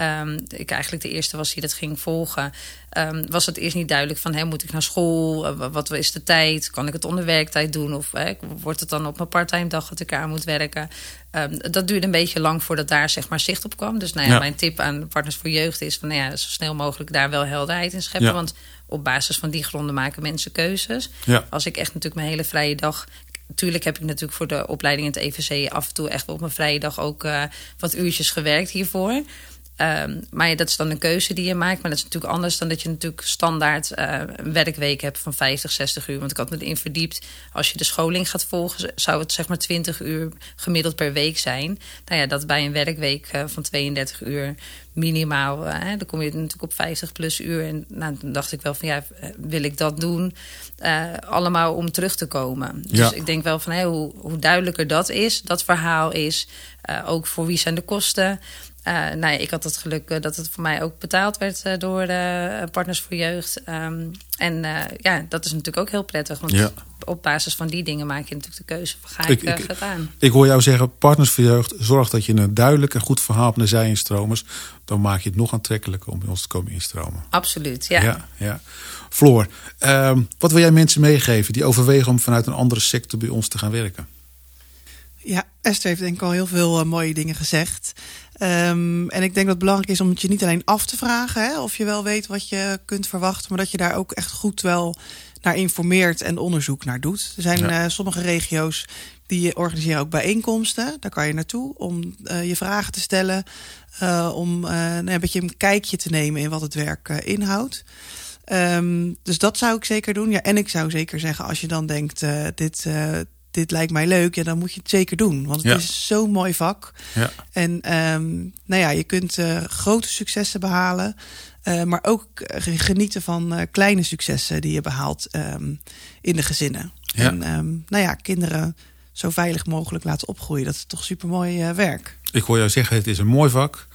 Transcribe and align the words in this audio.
Um, 0.00 0.44
ik 0.48 0.70
eigenlijk 0.70 1.02
de 1.02 1.10
eerste 1.10 1.36
was 1.36 1.52
die 1.52 1.62
dat 1.62 1.72
ging 1.72 2.00
volgen, 2.00 2.52
um, 2.98 3.30
was 3.30 3.46
het 3.46 3.56
eerst 3.56 3.76
niet 3.76 3.88
duidelijk 3.88 4.18
van, 4.18 4.34
hey, 4.34 4.44
moet 4.44 4.62
ik 4.62 4.72
naar 4.72 4.82
school? 4.82 5.56
wat 5.56 5.90
is 5.90 6.12
de 6.12 6.22
tijd? 6.22 6.70
Kan 6.70 6.86
ik 6.86 6.92
het 6.92 7.04
onder 7.04 7.24
werktijd 7.24 7.72
doen? 7.72 7.94
Of 7.94 8.10
wordt 8.40 8.80
het 8.80 8.88
dan 8.88 9.06
op 9.06 9.16
mijn 9.16 9.28
parttime 9.28 9.66
dag 9.66 9.88
dat 9.88 10.00
ik 10.00 10.12
aan 10.12 10.28
moet 10.28 10.44
werken? 10.44 10.90
Um, 11.32 11.58
dat 11.70 11.88
duurde 11.88 12.06
een 12.06 12.12
beetje 12.12 12.40
lang 12.40 12.62
voordat 12.62 12.88
daar 12.88 13.10
zeg 13.10 13.28
maar 13.28 13.40
zicht 13.40 13.64
op 13.64 13.76
kwam. 13.76 13.98
Dus 13.98 14.12
nou 14.12 14.26
ja, 14.26 14.32
ja. 14.32 14.38
mijn 14.38 14.54
tip 14.54 14.80
aan 14.80 15.08
Partners 15.08 15.36
voor 15.36 15.50
Jeugd 15.50 15.80
is 15.80 15.96
van, 15.96 16.08
nou 16.08 16.20
ja, 16.20 16.36
zo 16.36 16.48
snel 16.48 16.74
mogelijk 16.74 17.12
daar 17.12 17.30
wel 17.30 17.46
helderheid 17.46 17.92
in 17.92 18.02
scheppen. 18.02 18.32
Want 18.34 18.54
op 18.86 19.04
basis 19.04 19.38
van 19.38 19.50
die 19.50 19.64
gronden 19.64 19.94
maken 19.94 20.22
mensen 20.22 20.52
keuzes. 20.52 21.10
Als 21.48 21.66
ik 21.66 21.76
echt 21.76 21.94
natuurlijk 21.94 22.14
mijn 22.14 22.28
hele 22.28 22.44
vrije 22.44 22.74
dag 22.74 23.06
Natuurlijk 23.48 23.84
heb 23.84 23.98
ik 23.98 24.04
natuurlijk 24.04 24.32
voor 24.32 24.46
de 24.46 24.66
opleiding 24.66 25.06
in 25.06 25.22
het 25.22 25.22
EVC 25.22 25.72
af 25.72 25.88
en 25.88 25.94
toe 25.94 26.08
echt 26.08 26.28
op 26.28 26.40
mijn 26.40 26.52
vrije 26.52 26.78
dag 26.78 27.00
ook 27.00 27.24
uh, 27.24 27.42
wat 27.78 27.94
uurtjes 27.94 28.30
gewerkt 28.30 28.70
hiervoor. 28.70 29.22
Um, 29.80 30.26
maar 30.30 30.48
ja, 30.48 30.54
dat 30.54 30.68
is 30.68 30.76
dan 30.76 30.90
een 30.90 30.98
keuze 30.98 31.34
die 31.34 31.44
je 31.44 31.54
maakt. 31.54 31.82
Maar 31.82 31.90
dat 31.90 31.98
is 31.98 32.04
natuurlijk 32.04 32.32
anders 32.32 32.58
dan 32.58 32.68
dat 32.68 32.82
je 32.82 32.88
natuurlijk 32.88 33.22
standaard 33.22 33.90
uh, 33.98 34.20
een 34.36 34.52
werkweek 34.52 35.00
hebt 35.00 35.18
van 35.18 35.34
50, 35.34 35.72
60 35.72 36.08
uur. 36.08 36.18
Want 36.18 36.30
ik 36.30 36.36
had 36.36 36.50
me 36.50 36.56
erin 36.58 36.76
verdiept. 36.76 37.26
Als 37.52 37.70
je 37.70 37.78
de 37.78 37.84
scholing 37.84 38.30
gaat 38.30 38.44
volgen, 38.44 38.92
zou 38.94 39.20
het 39.20 39.32
zeg 39.32 39.48
maar 39.48 39.58
20 39.58 40.00
uur 40.00 40.28
gemiddeld 40.56 40.96
per 40.96 41.12
week 41.12 41.38
zijn. 41.38 41.78
Nou 42.04 42.20
ja, 42.20 42.26
dat 42.26 42.46
bij 42.46 42.64
een 42.64 42.72
werkweek 42.72 43.28
uh, 43.34 43.42
van 43.46 43.62
32 43.62 44.20
uur 44.22 44.54
minimaal. 44.92 45.66
Uh, 45.66 45.72
dan 45.88 46.06
kom 46.06 46.22
je 46.22 46.30
natuurlijk 46.32 46.62
op 46.62 46.72
50 46.72 47.12
plus 47.12 47.40
uur. 47.40 47.66
En 47.66 47.84
nou, 47.88 48.16
toen 48.16 48.32
dacht 48.32 48.52
ik 48.52 48.62
wel 48.62 48.74
van 48.74 48.88
ja, 48.88 49.04
wil 49.36 49.62
ik 49.62 49.76
dat 49.78 50.00
doen? 50.00 50.34
allemaal 51.26 51.74
om 51.74 51.90
terug 51.92 52.16
te 52.16 52.26
komen. 52.26 52.82
Dus 52.88 52.98
Ja. 52.98 53.12
ik 53.12 53.26
denk 53.26 53.42
wel 53.42 53.58
van 53.58 53.72
hey, 53.72 53.84
hoe, 53.84 54.12
hoe 54.16 54.38
duidelijker 54.38 54.86
dat 54.86 55.08
is, 55.08 55.42
dat 55.42 55.64
verhaal 55.64 56.12
is. 56.12 56.48
ook 57.04 57.26
voor 57.26 57.46
wie 57.46 57.58
zijn 57.58 57.74
de 57.74 57.80
kosten. 57.80 58.40
Uh, 58.84 58.94
nou 58.94 59.20
ja, 59.20 59.38
ik 59.38 59.50
had 59.50 59.64
het 59.64 59.76
geluk 59.76 60.10
uh, 60.10 60.20
dat 60.20 60.36
het 60.36 60.48
voor 60.48 60.62
mij 60.62 60.82
ook 60.82 60.98
betaald 60.98 61.38
werd 61.38 61.62
uh, 61.66 61.72
door 61.78 62.06
Partners 62.70 63.00
voor 63.00 63.16
Jeugd. 63.16 63.60
Um, 63.68 64.10
en 64.38 64.64
ja, 65.00 65.24
dat 65.28 65.44
is 65.44 65.50
natuurlijk 65.50 65.76
ook 65.76 65.90
heel 65.90 66.02
prettig. 66.02 66.40
Want 66.40 66.52
Ja. 66.52 66.70
op 67.04 67.22
basis 67.22 67.54
van 67.54 67.66
die 67.66 67.82
dingen 67.82 68.06
maak 68.06 68.28
je 68.28 68.34
natuurlijk 68.34 68.66
de 68.68 68.74
keuze 68.74 68.96
van 69.00 69.10
ga 69.10 69.22
Ik- 69.26 69.42
ik, 69.42 69.48
ik, 69.48 69.58
ik- 69.58 69.68
het 69.68 69.80
aan. 69.80 70.10
Ik 70.18 70.30
hoor 70.32 70.46
jou 70.46 70.60
zeggen, 70.62 70.98
Partners 70.98 71.30
voor 71.30 71.44
Jeugd, 71.44 71.74
zorg 71.78 72.08
dat 72.10 72.24
je 72.24 72.36
een 72.36 72.54
duidelijk 72.54 72.94
en 72.94 73.00
goed 73.00 73.20
verhaal 73.20 73.44
hebt 73.44 73.56
naar 73.56 73.68
zij-instromers. 73.68 74.44
Dan 74.84 75.00
maak 75.00 75.20
je 75.20 75.28
het 75.28 75.38
nog 75.38 75.52
aantrekkelijker 75.52 76.12
om 76.12 76.18
bij 76.18 76.28
ons 76.28 76.42
te 76.42 76.48
komen 76.48 76.72
instromen. 76.72 77.24
Absoluut, 77.30 77.86
ja. 77.86 78.02
ja. 78.02 78.28
ja. 78.36 78.60
Floor, 79.10 79.46
ehm, 79.78 80.20
wat 80.38 80.50
wil 80.52 80.60
jij 80.60 80.70
mensen 80.70 81.00
meegeven 81.00 81.52
die 81.52 81.64
overwegen 81.64 82.08
om 82.10 82.18
vanuit 82.18 82.46
een 82.46 82.52
andere 82.52 82.80
sector 82.80 83.18
bij 83.18 83.28
ons 83.28 83.48
te 83.48 83.58
gaan 83.58 83.70
werken? 83.70 84.08
Ja, 85.16 85.44
Esther 85.60 85.88
heeft 85.88 86.00
denk 86.00 86.14
ik 86.14 86.22
al 86.22 86.30
heel 86.30 86.46
veel 86.46 86.78
eh, 86.78 86.84
mooie 86.84 87.14
dingen 87.14 87.34
gezegd. 87.34 87.92
Ehm, 88.38 89.08
en 89.08 89.22
ik 89.22 89.34
denk 89.34 89.34
dat 89.34 89.46
het 89.46 89.58
belangrijk 89.58 89.90
is 89.90 90.00
om 90.00 90.08
het 90.08 90.20
je 90.20 90.28
niet 90.28 90.42
alleen 90.42 90.62
af 90.64 90.86
te 90.86 90.96
vragen 90.96 91.42
hè, 91.42 91.60
of 91.60 91.76
je 91.76 91.84
wel 91.84 92.04
weet 92.04 92.26
wat 92.26 92.48
je 92.48 92.80
kunt 92.84 93.06
verwachten, 93.08 93.46
maar 93.48 93.58
dat 93.58 93.70
je 93.70 93.76
daar 93.76 93.94
ook 93.94 94.12
echt 94.12 94.30
goed 94.32 94.60
wel 94.60 94.94
naar 95.42 95.56
informeert 95.56 96.20
en 96.22 96.38
onderzoek 96.38 96.84
naar 96.84 97.00
doet. 97.00 97.32
Er 97.36 97.42
zijn 97.42 97.58
Ja. 97.58 97.84
eh, 97.84 97.90
sommige 97.90 98.20
regio's 98.20 98.84
die 99.26 99.56
organiseren 99.56 100.00
ook 100.00 100.10
bijeenkomsten. 100.10 100.96
Daar 101.00 101.10
kan 101.10 101.26
je 101.26 101.32
naartoe 101.32 101.74
om 101.76 102.14
eh, 102.24 102.48
je 102.48 102.56
vragen 102.56 102.92
te 102.92 103.00
stellen, 103.00 103.44
eh, 103.98 104.32
om 104.34 104.60
nou 104.60 105.10
een 105.10 105.20
beetje 105.20 105.40
een 105.42 105.56
kijkje 105.56 105.96
te 105.96 106.08
nemen 106.08 106.40
in 106.40 106.50
wat 106.50 106.60
het 106.60 106.74
werk 106.74 107.08
inhoudt. 107.08 107.84
Ehm, 108.44 109.12
dus 109.22 109.38
dat 109.38 109.58
zou 109.58 109.76
ik 109.76 109.84
zeker 109.84 110.14
doen. 110.14 110.30
Ja, 110.30 110.42
en 110.42 110.56
ik 110.56 110.68
zou 110.68 110.90
zeker 110.90 111.20
zeggen, 111.20 111.44
als 111.44 111.60
je 111.60 111.66
dan 111.66 111.86
denkt, 111.86 112.24
dit, 112.54 112.86
dit 113.58 113.70
lijkt 113.70 113.92
mij 113.92 114.06
leuk, 114.06 114.34
ja, 114.34 114.42
dan 114.42 114.58
moet 114.58 114.72
je 114.72 114.80
het 114.80 114.90
zeker 114.90 115.16
doen. 115.16 115.46
Want 115.46 115.62
het 115.62 115.70
Ja. 115.72 115.76
is 115.78 116.06
zo'n 116.06 116.30
mooi 116.30 116.54
vak. 116.54 116.92
Ja. 117.14 117.30
En 117.52 117.80
ehm, 117.80 118.36
nou 118.64 118.82
ja, 118.82 118.90
je 118.90 119.04
kunt 119.04 119.38
eh, 119.38 119.64
grote 119.64 120.08
successen 120.08 120.60
behalen. 120.60 121.16
eh, 121.62 121.82
maar 121.82 121.98
ook 122.02 122.26
genieten 122.76 123.22
van 123.22 123.54
eh, 123.54 123.66
kleine 123.70 124.02
successen 124.02 124.60
die 124.60 124.72
je 124.72 124.80
behaalt 124.80 125.26
ehm, 125.30 125.72
in 126.20 126.36
de 126.36 126.42
gezinnen. 126.42 126.92
Ja. 127.02 127.24
En 127.28 127.42
ehm, 127.42 127.66
nou 127.88 128.02
ja, 128.04 128.14
kinderen 128.14 128.76
zo 129.12 129.30
veilig 129.30 129.66
mogelijk 129.66 130.04
laten 130.04 130.28
opgroeien. 130.28 130.64
Dat 130.64 130.74
is 130.74 130.84
toch 130.84 131.04
super 131.04 131.28
mooi 131.28 131.72
werk. 131.72 132.18
Ik 132.32 132.42
hoor 132.42 132.56
jou 132.58 132.68
zeggen, 132.70 132.96
het 132.96 133.06
is 133.06 133.18
een 133.18 133.26
mooi 133.26 133.50
vak. 133.50 133.86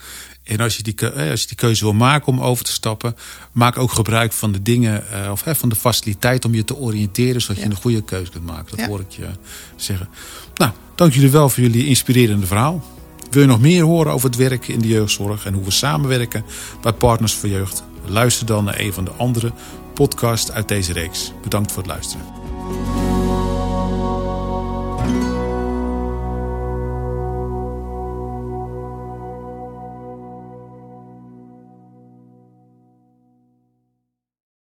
En 0.43 0.59
als 0.59 0.77
je 0.77 0.83
die, 0.83 0.93
keu- 0.93 1.07
eh, 1.09 1.29
als 1.31 1.41
je 1.41 1.47
die 1.47 1.55
keuze 1.55 1.83
wil 1.83 1.93
maken 1.93 2.27
om 2.27 2.41
over 2.41 2.63
te 2.65 2.71
stappen, 2.71 3.15
maak 3.51 3.77
ook 3.77 3.91
gebruik 3.91 4.33
van 4.33 4.51
de 4.51 4.61
dingen 4.61 5.11
eh, 5.11 5.31
of 5.31 5.43
van 5.45 5.69
de 5.69 5.75
faciliteit 5.75 6.45
om 6.45 6.55
je 6.55 6.63
te 6.63 6.75
oriënteren, 6.75 7.41
zodat 7.41 7.57
Ja. 7.57 7.63
je 7.63 7.69
een 7.69 7.75
goede 7.75 8.01
keuze 8.03 8.31
kunt 8.31 8.45
maken. 8.45 8.69
Dat 8.69 8.79
Ja. 8.79 8.87
hoor 8.87 8.99
ik 8.99 9.11
je 9.11 9.27
zeggen. 9.75 10.09
Nou, 10.55 10.71
dank 10.95 11.13
jullie 11.13 11.29
wel 11.29 11.49
voor 11.49 11.63
jullie 11.63 11.85
inspirerende 11.85 12.45
verhaal. 12.45 12.83
Wil 13.31 13.41
je 13.41 13.47
nog 13.47 13.61
meer 13.61 13.83
horen 13.83 14.13
over 14.13 14.29
het 14.29 14.37
werken 14.37 14.73
in 14.73 14.79
de 14.79 14.87
jeugdzorg 14.87 15.45
en 15.45 15.53
hoe 15.53 15.63
we 15.63 15.71
samenwerken 15.71 16.43
bij 16.81 16.93
Partners 16.93 17.33
voor 17.33 17.49
Jeugd? 17.49 17.83
Luister 18.05 18.45
dan 18.45 18.63
naar 18.63 18.79
een 18.79 18.93
van 18.93 19.03
de 19.05 19.11
andere 19.11 19.51
podcasts 19.93 20.51
uit 20.51 20.67
deze 20.67 20.93
reeks. 20.93 21.31
Bedankt 21.43 21.71
voor 21.71 21.81
het 21.83 21.91
luisteren. 21.91 22.25